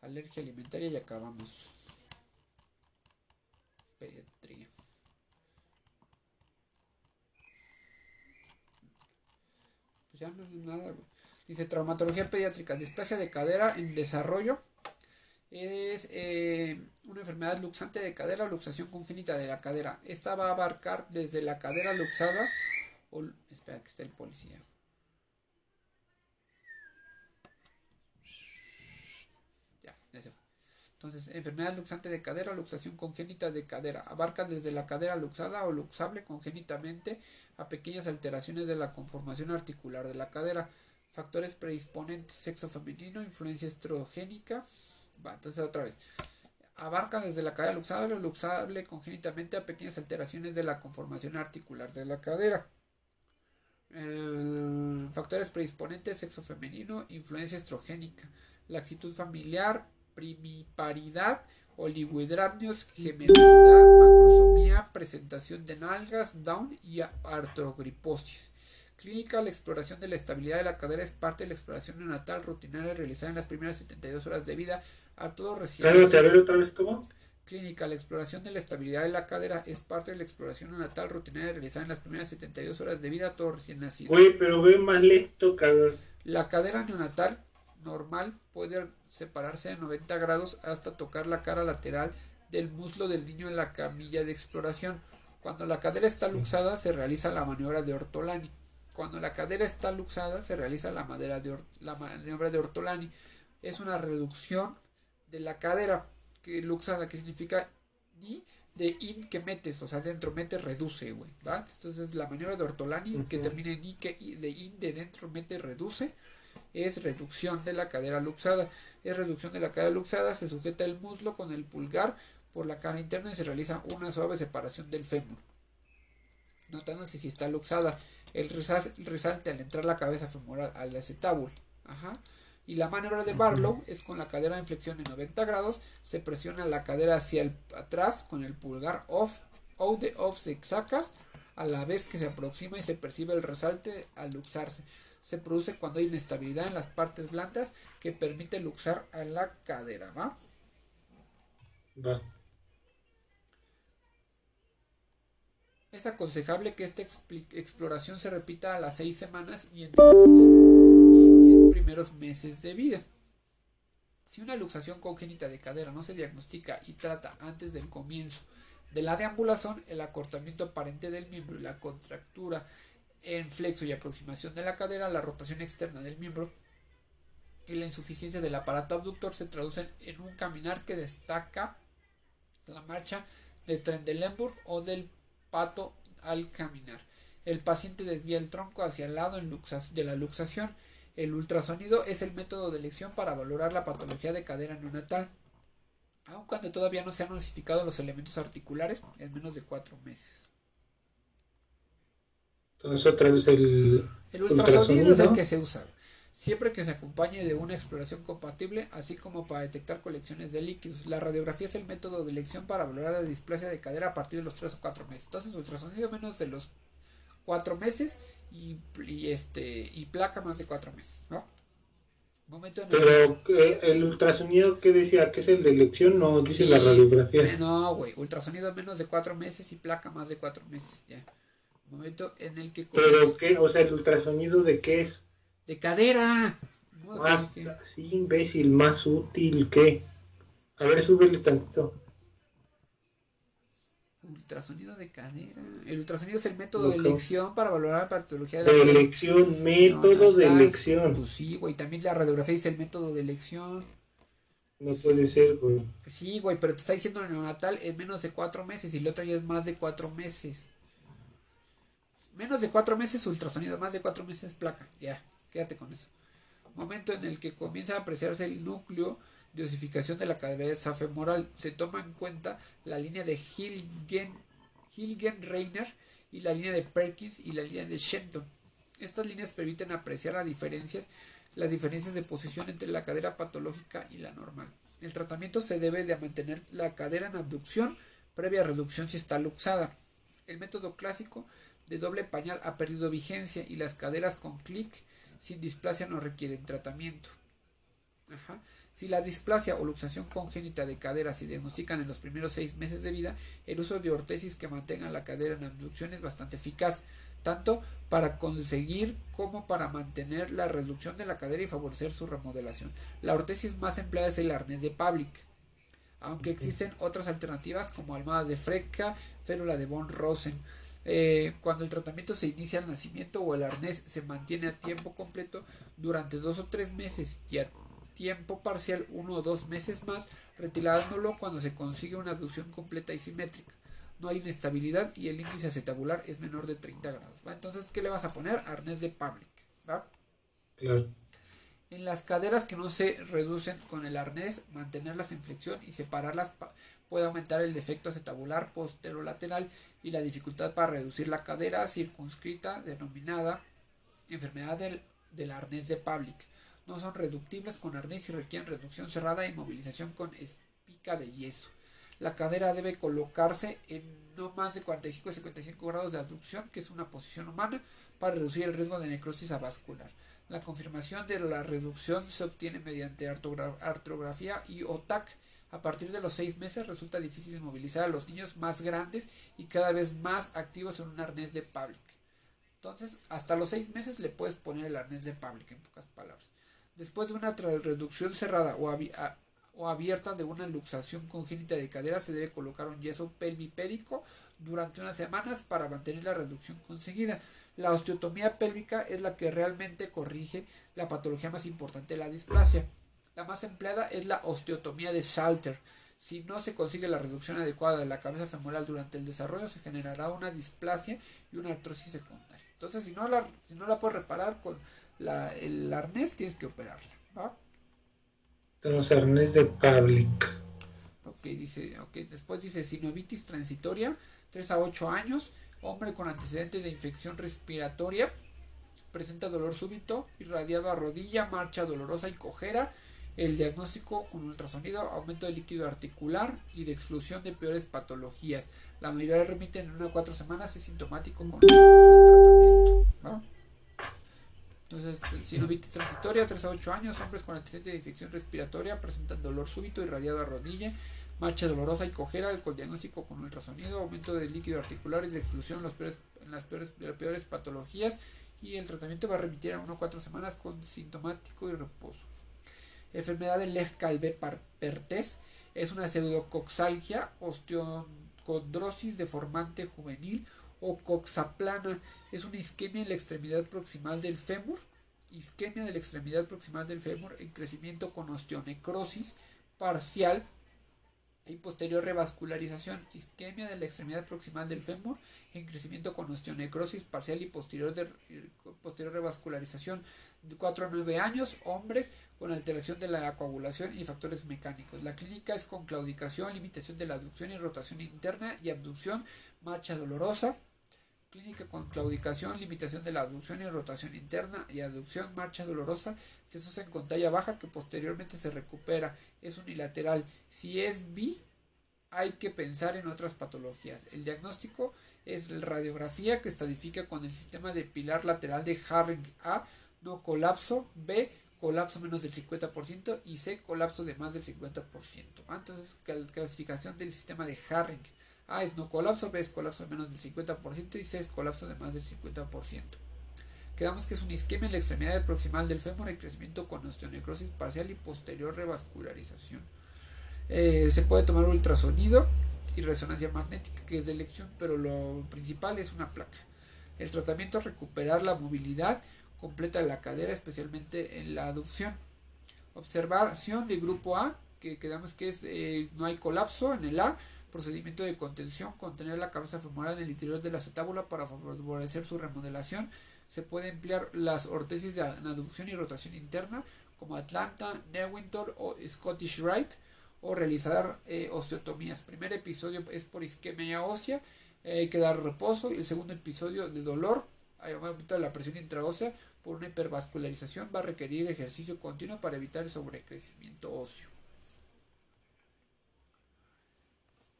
[0.00, 1.68] Alergia alimentaria y acabamos.
[3.98, 4.68] Pediatría.
[10.10, 10.94] Pues ya no es nada,
[11.46, 14.60] Dice traumatología pediátrica, displasia de cadera en desarrollo
[15.60, 20.00] es eh, una enfermedad luxante de cadera luxación congénita de la cadera.
[20.04, 22.48] Esta va a abarcar desde la cadera luxada
[23.50, 24.58] espera que esté el policía.
[29.82, 30.44] Ya, ya se fue.
[30.94, 34.00] Entonces, enfermedad luxante de cadera, luxación congénita de cadera.
[34.00, 37.20] Abarca desde la cadera luxada o luxable congénitamente
[37.58, 40.68] a pequeñas alteraciones de la conformación articular de la cadera.
[41.10, 44.64] Factores predisponentes, sexo femenino, influencia estrogénica.
[45.24, 45.98] Va, entonces otra vez.
[46.76, 51.92] Abarca desde la cadera luxable o luxable congénitamente a pequeñas alteraciones de la conformación articular
[51.92, 52.66] de la cadera.
[53.90, 58.28] Eh, factores predisponentes, sexo femenino, influencia estrogénica,
[58.68, 61.42] laxitud familiar, primiparidad,
[61.76, 68.50] oligohidrapnios, gemelidad, macrosomía, presentación de nalgas, down y artrogriposis.
[68.96, 72.42] Clínica, la exploración de la estabilidad de la cadera es parte de la exploración neonatal
[72.42, 74.82] rutinaria realizada en las primeras 72 horas de vida
[75.16, 75.86] a todo recién
[76.38, 77.08] otra vez cómo?
[77.46, 81.08] Clínica, la exploración de la estabilidad de la cadera es parte de la exploración neonatal
[81.08, 84.08] rutinaria realizada en las primeras 72 horas de vida a todo recién nacido.
[84.08, 85.96] Güey, pero ve más lento, cabrón.
[86.24, 87.38] La cadera neonatal
[87.84, 92.10] normal puede separarse de 90 grados hasta tocar la cara lateral
[92.50, 95.00] del muslo del niño en la camilla de exploración.
[95.40, 98.50] Cuando la cadera está luxada se realiza la maniobra de Ortolani.
[98.92, 103.08] Cuando la cadera está luxada se realiza la, madera de la maniobra de Ortolani.
[103.62, 104.76] Es una reducción
[105.36, 106.06] de la cadera
[106.42, 107.68] que luxada que significa
[108.20, 108.42] ni
[108.74, 113.24] de in que metes, o sea, dentro mete reduce, güey, Entonces la maniobra de Ortolani
[113.24, 116.14] que termina en i que de in de dentro mete reduce
[116.74, 118.68] es reducción de la cadera luxada.
[119.02, 122.16] Es reducción de la cadera luxada, se sujeta el muslo con el pulgar
[122.52, 125.38] por la cara interna y se realiza una suave separación del fémur.
[126.70, 127.98] Notándose si está luxada.
[128.34, 131.52] El resalte al entrar la cabeza femoral al acetábulo.
[131.84, 132.12] Ajá.
[132.66, 135.80] Y la maniobra de Barlow es con la cadera en flexión en 90 grados.
[136.02, 139.38] Se presiona la cadera hacia el, atrás con el pulgar off
[139.76, 141.12] o de off se sacas
[141.54, 144.82] a la vez que se aproxima y se percibe el resalte al luxarse
[145.26, 150.12] se produce cuando hay inestabilidad en las partes blandas que permite luxar a la cadera,
[150.12, 150.36] ¿va?
[151.98, 152.20] Va.
[155.90, 160.55] Es aconsejable que esta exploración se repita a las seis semanas y entre y diez
[161.70, 163.02] primeros meses de vida.
[164.24, 168.42] Si una luxación congénita de cadera no se diagnostica y trata antes del comienzo
[168.92, 172.66] de la deambulación, el acortamiento aparente del miembro y la contractura
[173.22, 176.50] en flexo y aproximación de la cadera, la rotación externa del miembro
[177.66, 181.76] y la insuficiencia del aparato abductor se traducen en un caminar que destaca
[182.66, 183.24] la marcha
[183.66, 185.10] del tren de Lemberg o del
[185.50, 187.00] pato al caminar.
[187.44, 190.74] El paciente desvía el tronco hacia el lado de la luxación.
[191.16, 195.28] El ultrasonido es el método de elección para valorar la patología de cadera neonatal,
[196.26, 200.44] aun cuando todavía no se han notificado los elementos articulares en menos de cuatro meses.
[202.76, 205.86] Entonces otra vez el, el ultrasonido, es el que se usa.
[206.32, 211.06] Siempre que se acompañe de una exploración compatible, así como para detectar colecciones de líquidos.
[211.06, 214.40] La radiografía es el método de elección para valorar la displasia de cadera a partir
[214.40, 215.24] de los 3 o 4 meses.
[215.24, 216.68] Entonces, ultrasonido menos de los
[217.46, 218.18] 4 meses
[218.50, 218.78] y,
[219.28, 221.22] este y placa más de 4 meses.
[222.48, 223.40] Momento Pero
[223.82, 227.56] el ultrasonido que decía que es el de elección, no dice la radiografía.
[227.58, 231.04] No, güey, ultrasonido menos de 4 meses y placa más de 4 meses.
[231.08, 231.24] Ya
[231.90, 232.86] momento en el que...
[232.86, 233.58] ¿Pero qué?
[233.58, 235.22] O sea, ¿el ultrasonido de qué es?
[235.66, 236.58] De cadera.
[237.04, 237.52] Más,
[237.84, 240.02] sí, imbécil, más útil que...
[240.78, 241.94] A ver, súbele tantito.
[244.46, 245.60] Ultrasonido de cadera.
[245.86, 250.34] El ultrasonido es el método de elección para valorar la patología de la elección, método
[250.34, 251.16] de elección.
[251.16, 251.74] Pues sí, güey.
[251.74, 253.84] También la radiografía dice el método de elección.
[254.78, 255.82] No puede ser, güey.
[256.08, 259.24] Sí, güey, pero te está diciendo neonatal en menos de cuatro meses y el otro
[259.24, 260.66] ya es más de cuatro meses.
[262.36, 264.86] Menos de cuatro meses ultrasonido, más de cuatro meses placa.
[265.00, 265.18] Ya,
[265.50, 266.06] quédate con eso.
[266.76, 269.18] Momento en el que comienza a apreciarse el núcleo
[269.56, 271.48] de osificación de la cabeza femoral.
[271.58, 274.34] Se toma en cuenta la línea de Hilgen,
[274.96, 275.92] Hilgen Reiner
[276.30, 278.44] y la línea de Perkins y la línea de Shenton.
[279.00, 281.08] Estas líneas permiten apreciar las diferencias,
[281.54, 284.68] las diferencias de posición entre la cadera patológica y la normal.
[285.00, 287.98] El tratamiento se debe de mantener la cadera en abducción
[288.34, 289.96] previa reducción si está luxada.
[290.46, 291.46] El método clásico
[291.88, 294.92] de doble pañal ha perdido vigencia y las caderas con clic
[295.40, 297.30] sin displasia no requieren tratamiento.
[298.96, 303.02] Si la displasia o luxación congénita de cadera se diagnostican en los primeros seis meses
[303.02, 307.02] de vida, el uso de ortesis que mantengan la cadera en abducción es bastante eficaz,
[307.42, 312.90] tanto para conseguir como para mantener la reducción de la cadera y favorecer su remodelación.
[313.20, 315.44] La ortesis más empleada es el arnés de Pavlik,
[316.20, 320.54] aunque existen otras alternativas como almohada de Freca, férula de von Rosen.
[321.04, 325.14] Eh, cuando el tratamiento se inicia al nacimiento o el arnés se mantiene a tiempo
[325.14, 325.62] completo
[325.98, 327.68] durante dos o tres meses y a
[328.16, 333.18] tiempo parcial uno o dos meses más, retirándolo cuando se consigue una abducción completa y
[333.18, 333.72] simétrica.
[334.18, 337.40] No hay inestabilidad y el índice acetabular es menor de 30 grados.
[337.46, 338.62] Entonces, ¿qué le vas a poner?
[338.66, 339.46] Arnés de Pavlik.
[339.84, 340.04] Claro.
[341.90, 346.54] En las caderas que no se reducen con el arnés, mantenerlas en flexión y separarlas
[347.08, 349.70] puede aumentar el defecto acetabular posterolateral
[350.02, 353.62] y la dificultad para reducir la cadera circunscrita denominada
[354.30, 356.36] enfermedad del, del arnés de Pavlik.
[356.86, 361.68] No son reductibles con arnés y requieren reducción cerrada y movilización con espica de yeso.
[362.18, 364.02] La cadera debe colocarse en
[364.36, 367.82] no más de 45 55 grados de abducción, que es una posición humana,
[368.18, 370.10] para reducir el riesgo de necrosis avascular.
[370.48, 375.36] La confirmación de la reducción se obtiene mediante artrografía y OTAC.
[375.72, 379.26] A partir de los seis meses resulta difícil movilizar a los niños más grandes
[379.58, 381.98] y cada vez más activos en un arnés de Pavlik.
[382.76, 386.55] Entonces, hasta los seis meses le puedes poner el arnés de Pavlik, en pocas palabras.
[386.96, 388.98] Después de una reducción cerrada o,
[389.76, 394.24] o abierta de una luxación congénita de cadera, se debe colocar un yeso pelvipédico
[394.58, 397.38] durante unas semanas para mantener la reducción conseguida.
[397.76, 402.86] La osteotomía pélvica es la que realmente corrige la patología más importante de la displasia.
[403.34, 405.78] La más empleada es la osteotomía de Salter.
[406.18, 409.80] Si no se consigue la reducción adecuada de la cabeza femoral durante el desarrollo, se
[409.80, 411.18] generará una displasia
[411.52, 412.64] y una artrosis secundaria.
[412.72, 414.78] Entonces, si no la, si no la puedes reparar con
[415.18, 417.10] la, el arnés, tienes que operarla.
[418.80, 420.50] Tenemos arnés de Pavlik.
[421.24, 424.16] Ok, dice, okay, después dice sinovitis transitoria,
[424.50, 425.52] 3 a 8 años
[425.82, 428.32] hombre con antecedentes de infección respiratoria,
[429.12, 432.92] presenta dolor súbito, irradiado a rodilla, marcha dolorosa y cojera,
[433.36, 438.66] el diagnóstico con ultrasonido, aumento de líquido articular y de exclusión de peores patologías.
[439.00, 443.42] La mayoría remiten en una o cuatro semanas, es sintomático con el tratamiento.
[444.88, 449.66] Entonces, sinovitis transitoria, 3 a 8 años, hombres con antecedentes de infección respiratoria, presentan dolor
[449.66, 450.92] súbito, irradiado a rodilla,
[451.40, 455.92] marcha dolorosa y cojera, el diagnóstico con ultrasonido, aumento de líquido articulares, de exclusión los
[455.92, 458.18] peores, en las peores, peores patologías
[458.62, 462.26] y el tratamiento va a remitir a 1 o 4 semanas con sintomático y reposo.
[463.12, 465.38] Enfermedad de Lech-Calvé-Pertés
[465.74, 470.46] es una pseudocoxalgia, osteocondrosis deformante juvenil
[470.80, 472.00] o coxaplana.
[472.32, 474.78] Es una isquemia en la extremidad proximal del fémur.
[475.30, 479.34] Isquemia de la extremidad proximal del fémur en crecimiento con osteonecrosis
[479.78, 480.46] parcial
[481.48, 485.16] y posterior revascularización, isquemia de la extremidad proximal del fémur
[485.54, 488.06] en crecimiento con osteonecrosis parcial y posterior, de,
[488.82, 490.02] posterior revascularización
[490.42, 495.02] de 4 a 9 años, hombres con alteración de la coagulación y factores mecánicos.
[495.02, 499.24] La clínica es con claudicación, limitación de la aducción y rotación interna y abducción,
[499.62, 500.56] marcha dolorosa.
[501.36, 506.16] Clínica con claudicación, limitación de la abducción y rotación interna y aducción, marcha dolorosa.
[506.48, 510.24] Se usa con talla baja que posteriormente se recupera es unilateral.
[510.48, 511.42] Si es bi,
[512.08, 514.06] hay que pensar en otras patologías.
[514.12, 514.94] El diagnóstico
[515.26, 519.66] es la radiografía que estadifica con el sistema de pilar lateral de Harring A,
[520.00, 524.86] no colapso, B, colapso menos del 50% y C, colapso de más del 50%.
[525.50, 525.98] Entonces,
[526.32, 528.15] clasificación del sistema de Harring.
[528.48, 531.66] A es no colapso, B es colapso de menos del 50% y C es colapso
[531.66, 532.82] de más del 50%.
[533.76, 537.50] Quedamos que es un isquemia en la extremidad proximal del fémur en crecimiento con osteonecrosis
[537.50, 539.60] parcial y posterior revascularización.
[540.48, 542.26] Eh, se puede tomar ultrasonido
[542.76, 546.38] y resonancia magnética, que es de elección, pero lo principal es una placa.
[546.98, 549.02] El tratamiento es recuperar la movilidad
[549.40, 551.94] completa de la cadera, especialmente en la aducción.
[552.74, 557.16] Observación de grupo A, que quedamos que es eh, no hay colapso en el A,
[557.50, 562.04] procedimiento de contención, contener la cabeza femoral en el interior de la acetábula para favorecer
[562.04, 562.90] su remodelación
[563.26, 566.62] se puede emplear las ortesis de aducción y rotación interna
[566.98, 569.76] como Atlanta, Newington o Scottish Rite
[570.20, 572.02] o realizar eh, osteotomías.
[572.02, 574.20] primer episodio es por isquemia ósea,
[574.64, 577.26] eh, hay que dar reposo y el segundo episodio de dolor,
[577.58, 582.64] hay aumento la presión intraósea por una hipervascularización va a requerir ejercicio continuo para evitar
[582.64, 584.15] el sobrecrecimiento óseo.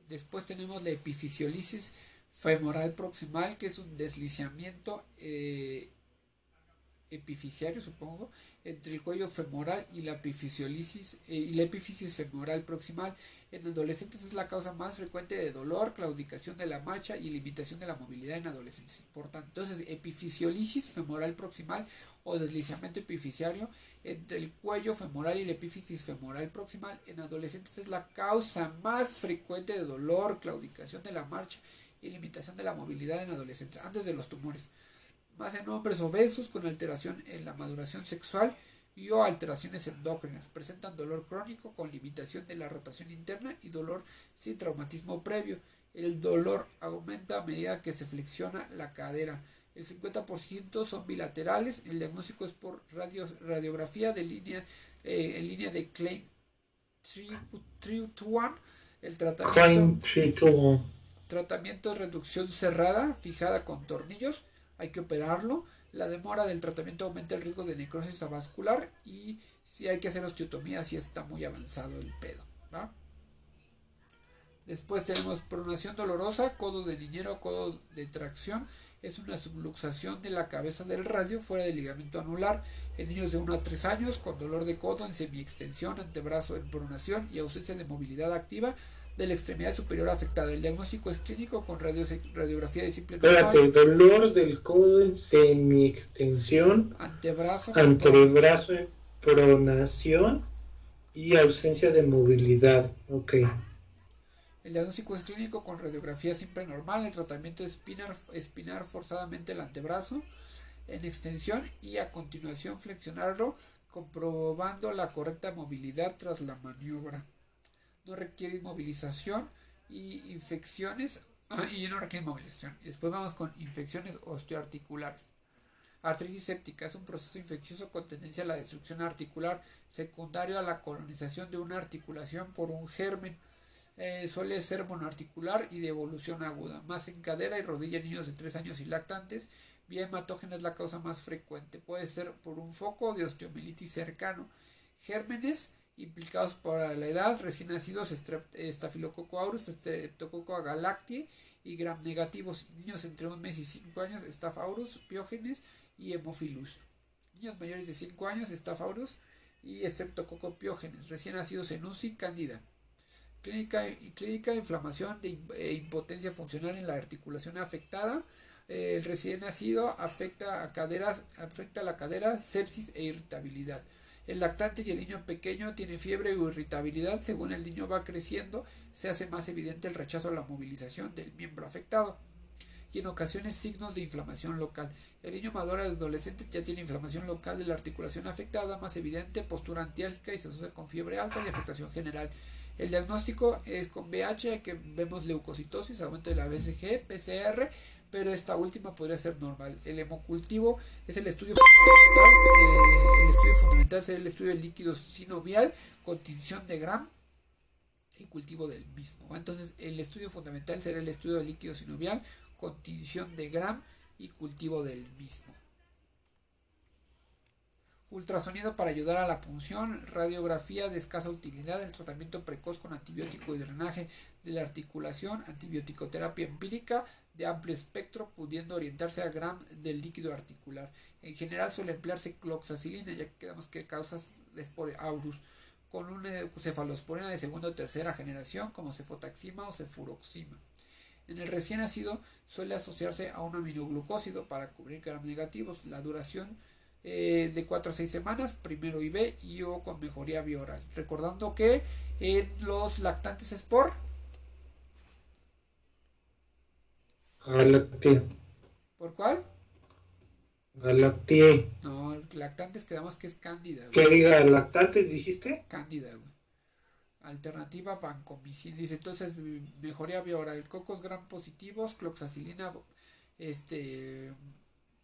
[0.09, 1.93] Después tenemos la epifisiolisis
[2.31, 5.91] femoral proximal, que es un deslizamiento eh,
[7.11, 8.31] epifisiario, supongo,
[8.65, 13.15] entre el cuello femoral y la epifisiolisis eh, y la epifisis femoral proximal.
[13.53, 17.79] En adolescentes es la causa más frecuente de dolor, claudicación de la marcha y limitación
[17.79, 19.01] de la movilidad en adolescentes.
[19.01, 19.49] Importante.
[19.49, 21.87] Entonces, epifisiolisis femoral proximal
[22.25, 23.71] o deslizamiento epifisiario
[24.03, 29.13] entre el cuello femoral y la epífisis femoral proximal en adolescentes es la causa más
[29.13, 31.61] frecuente de dolor, claudicación de la marcha
[32.03, 34.69] y limitación de la movilidad en adolescentes antes de los tumores.
[35.37, 38.57] Más en hombres obesos con alteración en la maduración sexual,
[38.97, 40.49] y o alteraciones endócrinas.
[40.49, 44.03] Presentan dolor crónico con limitación de la rotación interna y dolor
[44.35, 45.61] sin traumatismo previo.
[45.95, 49.43] El dolor aumenta a medida que se flexiona la cadera.
[49.75, 51.83] El 50% son bilaterales.
[51.85, 52.83] El diagnóstico es por
[53.43, 54.65] radiografía de línea,
[55.05, 56.27] eh, en línea de Klein
[57.03, 58.57] 321.
[59.03, 60.83] El tratamiento,
[61.29, 64.45] tratamiento de reducción cerrada, fijada con tornillos.
[64.79, 65.65] Hay que operarlo
[65.97, 70.25] la demora del tratamiento aumenta el riesgo de necrosis avascular y si hay que hacer
[70.25, 72.43] osteotomía si está muy avanzado el pedo.
[74.67, 78.69] Después tenemos pronación dolorosa, codo de niñero, codo de tracción.
[79.01, 82.63] Es una subluxación de la cabeza del radio fuera del ligamento anular
[82.99, 86.69] en niños de 1 a 3 años con dolor de codo en semiextensión, antebrazo en
[86.71, 88.75] pronación y ausencia de movilidad activa
[89.17, 90.53] de la extremidad superior afectada.
[90.53, 97.73] El diagnóstico es clínico con radiografía de simple Espérate, dolor del codo en semiextensión, antebrazo,
[97.75, 98.89] antebrazo en
[99.23, 100.45] pronación
[101.15, 102.93] y ausencia de movilidad.
[103.09, 103.35] Ok.
[104.65, 107.07] El diagnóstico es clínico con radiografía simple normal.
[107.07, 110.23] El tratamiento es espinar, espinar forzadamente el antebrazo
[110.89, 113.57] en extensión y a continuación flexionarlo
[113.91, 117.25] comprobando la correcta movilidad tras la maniobra
[118.07, 119.49] no requiere inmovilización
[119.89, 122.77] y infecciones ah, y no requiere inmovilización.
[122.83, 125.27] Después vamos con infecciones osteoarticulares.
[126.03, 130.81] Artritis séptica es un proceso infeccioso con tendencia a la destrucción articular secundario a la
[130.81, 133.37] colonización de una articulación por un germen.
[133.97, 138.27] Eh, suele ser monoarticular y de evolución aguda, más en cadera y rodilla en niños
[138.27, 139.49] de 3 años y lactantes.
[139.89, 141.79] Vía hematógena es la causa más frecuente.
[141.79, 144.49] Puede ser por un foco de osteomielitis cercano.
[145.01, 151.29] Gérmenes implicados por la edad, recién nacidos, Staphylococcus aureus, Streptococcus galactiae
[151.65, 155.63] y gram negativos, niños entre un mes y 5 años, Staph aureus, Piógenes
[155.99, 156.81] y Hemophilus.
[157.35, 158.81] Niños mayores de 5 años, Staph
[159.63, 162.61] y Streptococcus Piógenes, recién nacidos en UCI, Candida.
[163.43, 168.25] Clínica, clínica inflamación de e impotencia funcional en la articulación afectada.
[168.69, 173.83] el recién nacido afecta a caderas, afecta a la cadera, sepsis e irritabilidad.
[174.27, 177.21] El lactante y el niño pequeño tiene fiebre o irritabilidad.
[177.21, 181.33] Según el niño va creciendo, se hace más evidente el rechazo a la movilización del
[181.35, 182.19] miembro afectado.
[182.93, 184.93] Y en ocasiones signos de inflamación local.
[185.23, 189.83] El niño maduro adolescente ya tiene inflamación local de la articulación afectada, más evidente, postura
[189.83, 192.31] antiálgica y se asocia con fiebre alta y afectación general.
[192.79, 197.71] El diagnóstico es con VH, que vemos leucocitosis, aumento de la BCG, PCR,
[198.11, 199.79] pero esta última podría ser normal.
[199.85, 204.95] El hemocultivo es el estudio fundamental, eh, el estudio fundamental es el estudio del líquido
[204.95, 207.09] sinovial con tinción de Gram
[208.19, 209.37] y cultivo del mismo.
[209.37, 212.23] Entonces, el estudio fundamental será el estudio del líquido sinovial
[212.57, 213.83] con tinción de Gram
[214.19, 215.55] y cultivo del mismo
[218.11, 223.55] ultrasonido para ayudar a la punción, radiografía de escasa utilidad, el tratamiento precoz con antibiótico
[223.55, 224.09] y drenaje
[224.45, 227.05] de la articulación, antibiótico-terapia empírica
[227.37, 230.93] de amplio espectro, pudiendo orientarse a gram del líquido articular.
[231.23, 234.17] En general suele emplearse cloxacilina, ya que quedamos que causa
[234.99, 235.41] aurus,
[235.91, 240.59] con una cefalosporina de segunda o tercera generación, como cefotaxima o cefuroxima.
[241.29, 245.85] En el recién nacido suele asociarse a un aminoglucósido para cubrir gram negativos.
[245.85, 246.57] La duración
[247.03, 250.83] eh, de 4 a 6 semanas, primero IV y o con mejoría bioral.
[250.95, 251.83] Recordando que
[252.21, 253.63] en los lactantes es
[257.47, 258.23] por Galactia.
[258.99, 259.45] ¿Por cuál?
[260.75, 261.47] Galactia.
[261.83, 263.89] No, lactantes quedamos que es cándida.
[263.93, 265.65] ¿Qué diga lactantes dijiste?
[265.69, 266.35] Cándida, güey.
[267.21, 268.77] Alternativa vancomicina.
[268.77, 269.37] Dice entonces
[269.81, 270.69] mejoría bioral.
[270.69, 272.73] Cocos gram positivos, cloxacilina,
[273.39, 274.35] este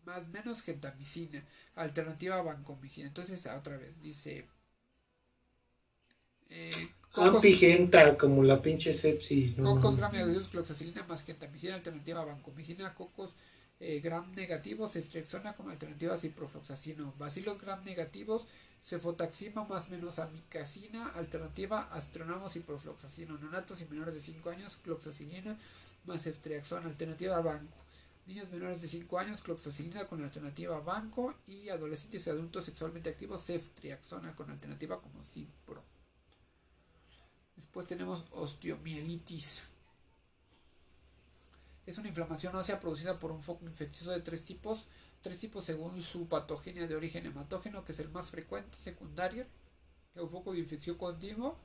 [0.05, 1.44] más menos gentamicina,
[1.76, 3.07] alternativa vancomicina.
[3.07, 4.48] Entonces, otra vez, dice...
[6.48, 6.70] Eh,
[7.12, 7.44] cocos,
[8.18, 9.59] como la pinche sepsis.
[9.59, 9.75] ¿no?
[9.77, 13.31] Cocos gram negativos, cloxacilina más gentamicina, alternativa vancomicina, cocos
[13.81, 18.46] eh, gram negativos, ceftriaxona como alternativa ciprofloxacino, bacilos gram negativos,
[18.83, 25.57] cefotaxima más menos amicacina, alternativa astronamo ciprofloxacino, neonatos y menores de 5 años, cloxacilina
[26.07, 27.77] más ceftriaxona, alternativa banco
[28.27, 33.44] niños menores de 5 años, cloxacilina con alternativa banco y adolescentes y adultos sexualmente activos,
[33.44, 35.83] ceftriaxona con alternativa como Cipro.
[37.56, 39.62] Después tenemos osteomielitis.
[41.84, 44.86] Es una inflamación ósea producida por un foco infeccioso de tres tipos,
[45.20, 49.44] tres tipos según su patogenia de origen hematógeno, que es el más frecuente, secundario,
[50.12, 51.56] que es un foco de infección continuo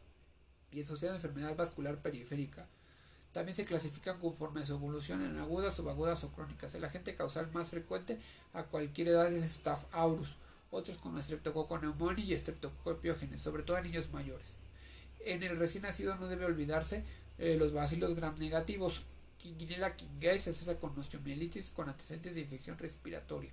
[0.72, 2.68] y asociado a enfermedad vascular periférica.
[3.32, 6.74] También se clasifican conforme a su evolución en agudas, subagudas o crónicas.
[6.74, 8.20] El agente causal más frecuente
[8.54, 10.38] a cualquier edad es Staph aureus.
[10.72, 14.58] otros como Streptococcus pneumoniae y Streptococcus pyogenes, sobre todo en niños mayores.
[15.34, 17.04] En el recién nacido no debe olvidarse
[17.38, 19.02] eh, los bacilos gram negativos.
[19.38, 23.52] Quinguinella quinguae se asocia con osteomielitis con antecedentes de infección respiratoria.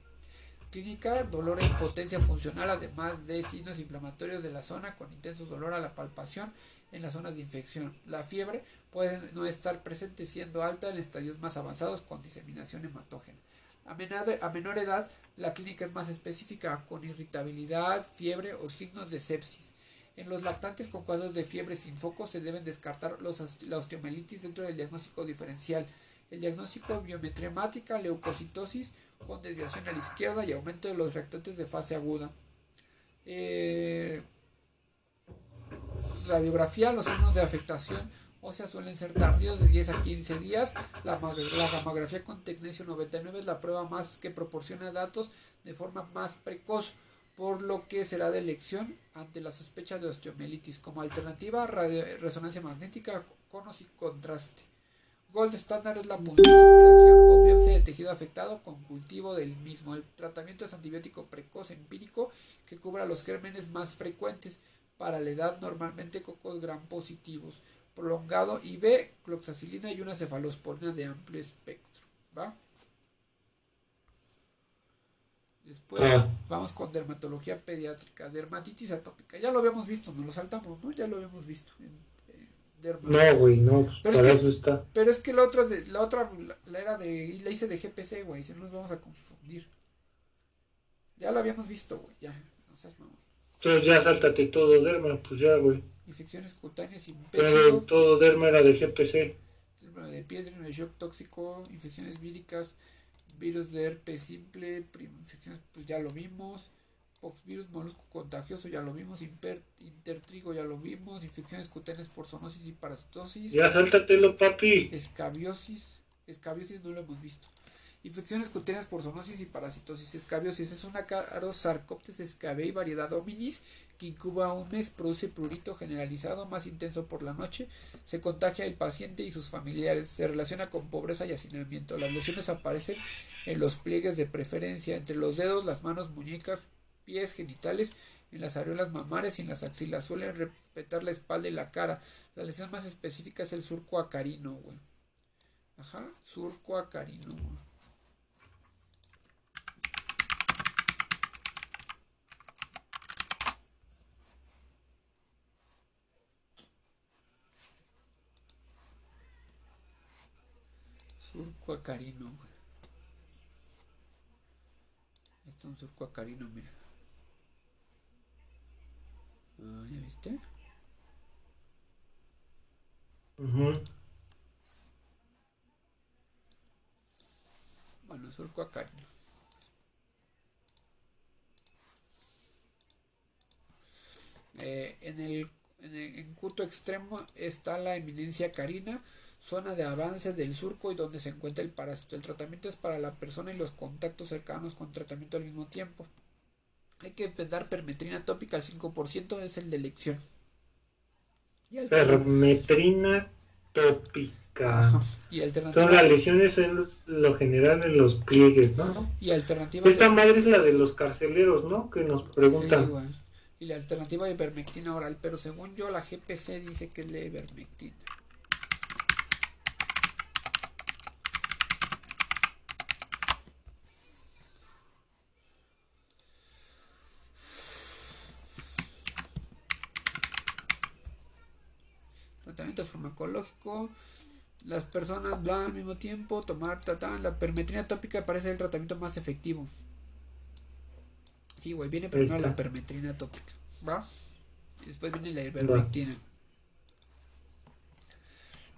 [0.71, 5.75] Clínica, dolor e impotencia funcional, además de signos inflamatorios de la zona con intenso dolor
[5.75, 6.53] a la palpación
[6.93, 7.93] en las zonas de infección.
[8.07, 13.39] La fiebre puede no estar presente siendo alta en estadios más avanzados con diseminación hematógena.
[13.85, 19.74] A menor edad, la clínica es más específica con irritabilidad, fiebre o signos de sepsis.
[20.17, 24.43] En los lactantes con cuadros de fiebre sin foco se deben descartar los, la osteomelitis
[24.43, 25.87] dentro del diagnóstico diferencial.
[26.31, 28.93] El diagnóstico biometremática, leucocitosis
[29.27, 32.31] con desviación a la izquierda y aumento de los reactantes de fase aguda.
[33.27, 34.23] Eh,
[36.29, 38.11] radiografía, los signos de afectación
[38.45, 40.75] ósea suelen ser tardíos de 10 a 15 días.
[41.03, 45.31] La, la con tecnesio 99 es la prueba más que proporciona datos
[45.65, 46.95] de forma más precoz,
[47.37, 50.79] por lo que será de elección ante la sospecha de osteomelitis.
[50.79, 54.63] Como alternativa, resonancia magnética, conos y contraste.
[55.33, 59.97] Gold estándar es la o biopsia de tejido afectado con cultivo del mismo.
[59.97, 62.31] El tratamiento es antibiótico precoz empírico
[62.67, 64.61] que cubra los gérmenes más frecuentes
[64.97, 67.63] para la edad normalmente cocos gram positivos
[67.95, 72.03] prolongado y B, cloxacilina y una cefalosporina de amplio espectro.
[72.37, 72.55] ¿va?
[75.65, 76.29] Después ah.
[76.49, 79.39] vamos con dermatología pediátrica, dermatitis atópica.
[79.39, 80.93] Ya lo habíamos visto, nos lo saltamos, ¿no?
[80.93, 81.73] Ya lo habíamos visto.
[83.03, 84.85] no, güey, no, pues pero es que, está.
[84.93, 86.31] Pero es que la otra, de, la otra
[86.67, 89.67] la, era de, la hice de GPC, güey, si no nos vamos a confundir.
[91.17, 92.33] Ya lo habíamos visto, güey, ya,
[92.69, 93.17] no seas mamón.
[93.55, 98.63] Entonces ya sáltate todo derma, pues ya, güey infecciones cutáneas y Pero todo derma era
[98.63, 99.37] de GPC.
[100.11, 102.77] De piel, de shock tóxico, infecciones víricas,
[103.39, 106.71] virus de herpes simple, infecciones, pues ya lo vimos.
[107.21, 109.23] Poxvirus molusco contagioso, ya lo vimos.
[109.23, 111.25] intertrigo, ya lo vimos.
[111.25, 113.53] Infecciones cutáneas por zoonosis y parasitosis.
[113.53, 114.91] Ya sáltatelo, papi.
[114.93, 116.01] Escabiosis.
[116.27, 117.49] Escabiosis no lo hemos visto.
[118.03, 120.15] Infecciones cutáneas por zoonosis y parasitosis.
[120.15, 121.07] Escabiosis es una
[121.53, 123.63] Sarcoptes escabei variedad hominis
[123.99, 127.69] que incuba un mes, produce prurito generalizado más intenso por la noche,
[128.05, 131.97] se contagia el paciente y sus familiares, se relaciona con pobreza y hacinamiento.
[131.99, 132.97] Las lesiones aparecen
[133.47, 136.67] en los pliegues de preferencia, entre los dedos, las manos, muñecas,
[137.05, 137.93] pies, genitales,
[138.33, 140.05] en las areolas mamares y en las axilas.
[140.05, 142.01] Suelen respetar la espalda y la cara.
[142.35, 144.79] La lesión más específica es el surco acarino, güey.
[145.77, 147.29] Ajá, surco acarino,
[161.35, 162.51] Surco acarino, güey.
[165.49, 166.71] Este es un surco acarino, mira.
[169.61, 170.39] Ah, ¿ya viste?
[178.07, 179.05] Bueno, surco acarino.
[184.59, 185.51] Eh, en el
[185.83, 189.03] en, el, en curto extremo está la eminencia carina
[189.45, 192.17] zona de avance del surco y donde se encuentra el parásito.
[192.17, 196.07] El tratamiento es para la persona y los contactos cercanos con tratamiento al mismo tiempo.
[197.01, 200.19] Hay que dar permetrina tópica al 5%, es el de elección.
[201.91, 203.31] permetrina
[203.73, 204.35] tópica.
[205.31, 205.85] Y alternativa.
[205.85, 209.11] Son las lesiones en lo general en los pliegues, ¿no?
[209.21, 209.87] Y alternativa.
[209.89, 211.91] Esta madre es la de los carceleros, ¿no?
[211.91, 213.13] Que nos preguntan.
[213.59, 217.19] y la alternativa de ivermectina oral, pero según yo la GPC dice que es la
[217.19, 217.97] ivermectina.
[232.85, 233.91] Tratamiento farmacológico.
[234.65, 239.17] Las personas van al mismo tiempo, tomar tratan la permetrina tópica parece el tratamiento más
[239.17, 239.67] efectivo.
[241.59, 243.53] Sí, güey, viene primero la permetrina tópica,
[243.87, 244.05] ¿va?
[244.83, 246.15] Y después viene la ivermectina.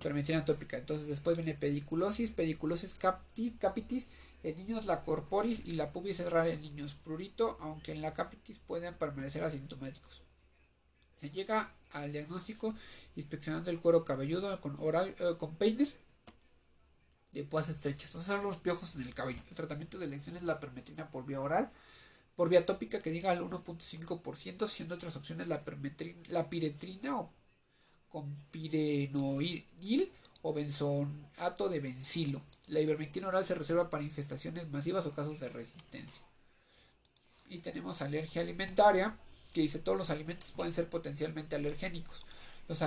[0.02, 0.76] Permetrina tópica.
[0.76, 4.08] Entonces después viene pediculosis, pediculosis capitis,
[4.42, 6.94] en niños la corporis y la pubis es rara en niños.
[6.94, 10.25] Prurito, aunque en la capitis pueden permanecer asintomáticos.
[11.16, 12.74] Se llega al diagnóstico
[13.16, 15.96] inspeccionando el cuero cabelludo con oral eh, con peines
[17.32, 18.10] de púas estrechas.
[18.10, 19.42] Entonces son los piojos en el cabello.
[19.48, 21.70] El tratamiento de elección es la permetrina por vía oral,
[22.34, 25.62] por vía tópica que diga al 1.5%, siendo otras opciones la
[26.28, 27.30] la piretrina o
[28.08, 30.12] con pirenoil
[30.42, 32.40] o benzonato de benzilo.
[32.68, 36.24] La ivermectina oral se reserva para infestaciones masivas o casos de resistencia.
[37.48, 39.16] Y tenemos alergia alimentaria,
[39.56, 42.26] que dice todos los alimentos pueden ser potencialmente alergénicos.
[42.68, 42.80] Los,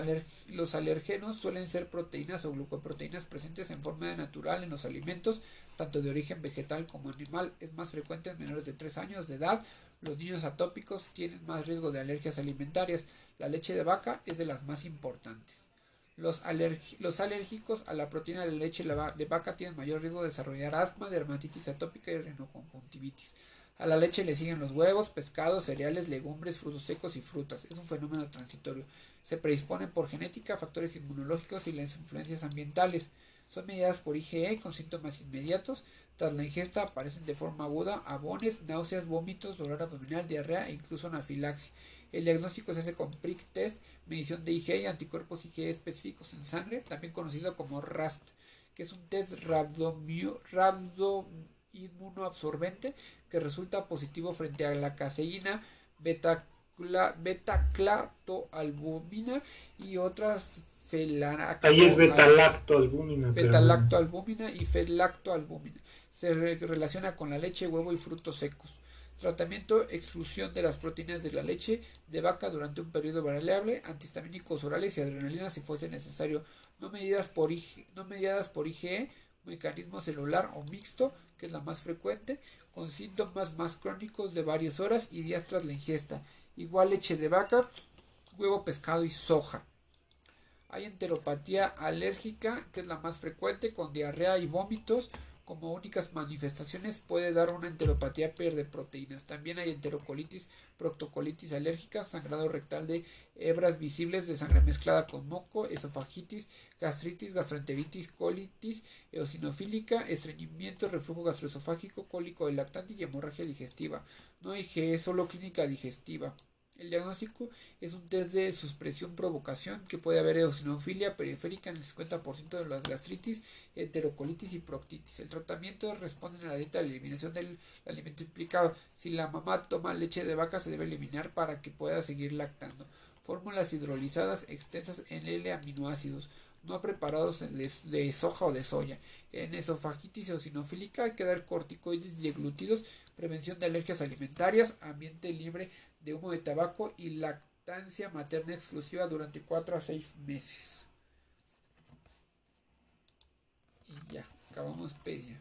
[0.49, 5.41] los alergenos suelen ser proteínas o glucoproteínas presentes en forma natural en los alimentos,
[5.77, 7.55] tanto de origen vegetal como animal.
[7.59, 9.65] Es más frecuente en menores de 3 años de edad.
[10.01, 13.05] Los niños atópicos tienen más riesgo de alergias alimentarias.
[13.39, 15.69] La leche de vaca es de las más importantes.
[16.17, 16.43] Los,
[16.99, 21.09] los alérgicos a la proteína de leche de vaca tienen mayor riesgo de desarrollar asma,
[21.09, 23.33] dermatitis atópica y rinoconjuntivitis.
[23.79, 27.63] A la leche le siguen los huevos, pescados, cereales, legumbres, frutos secos y frutas.
[27.63, 28.83] Es un fenómeno transitorio.
[29.21, 33.07] Se predispone por genética, factores inmunológicos y las influencias ambientales.
[33.47, 35.85] Son mediadas por IgE con síntomas inmediatos.
[36.17, 41.07] Tras la ingesta aparecen de forma aguda abones, náuseas, vómitos, dolor abdominal, diarrea e incluso
[41.07, 41.71] anafilaxia.
[42.11, 46.43] El diagnóstico se hace con prick test, medición de IgE y anticuerpos IgE específicos en
[46.43, 48.23] sangre, también conocido como RAST,
[48.75, 49.35] que es un test
[51.73, 52.93] inmunoabsorbente
[53.29, 55.61] que resulta positivo frente a la caseína,
[55.99, 56.45] beta
[57.17, 59.41] beta-clatoalbúmina
[59.77, 60.61] y otras
[61.61, 63.31] Ahí es beta-lactoalbúmina.
[63.31, 65.79] Beta-lactoalbúmina y fed-lactoalbúmina.
[66.11, 68.79] Se relaciona con la leche, huevo y frutos secos.
[69.19, 74.63] Tratamiento, exclusión de las proteínas de la leche de vaca durante un periodo variable, antihistamínicos
[74.63, 76.43] orales y adrenalina si fuese necesario,
[76.79, 77.51] no medidas por,
[77.95, 79.11] no mediadas por IgE,
[79.43, 82.39] mecanismo celular o mixto, que es la más frecuente,
[82.75, 86.21] con síntomas más crónicos de varias horas y días tras la ingesta.
[86.55, 87.69] Igual leche de vaca,
[88.37, 89.65] huevo, pescado y soja.
[90.67, 95.09] Hay enteropatía alérgica, que es la más frecuente, con diarrea y vómitos,
[95.49, 99.23] como únicas manifestaciones puede dar una enteropatía de proteínas.
[99.23, 100.47] También hay enterocolitis,
[100.77, 103.03] proctocolitis alérgica, sangrado rectal de
[103.35, 112.07] hebras visibles de sangre mezclada con moco, esofagitis, gastritis, gastroenteritis, colitis eosinofílica, estreñimiento, reflujo gastroesofágico,
[112.07, 114.05] cólico del lactante y hemorragia digestiva.
[114.41, 116.35] No hay GE, solo clínica digestiva.
[116.79, 117.49] El diagnóstico
[117.81, 122.65] es un test de suspresión provocación que puede haber eosinofilia periférica en el 50% de
[122.65, 123.41] las gastritis,
[123.75, 125.19] enterocolitis y proctitis.
[125.19, 128.73] El tratamiento responde a la dieta de eliminación del alimento implicado.
[128.95, 132.85] Si la mamá toma leche de vaca se debe eliminar para que pueda seguir lactando.
[133.21, 136.29] Fórmulas hidrolizadas extensas en L-aminoácidos
[136.63, 138.97] no preparados de, soja o de soya.
[139.31, 145.69] En esofagitis eosinofílica hay que dar corticoides y glútidos, prevención de alergias alimentarias, ambiente libre
[145.99, 150.87] de humo de tabaco y lactancia materna exclusiva durante 4 a 6 meses.
[153.87, 155.39] Y ya, acabamos pedia.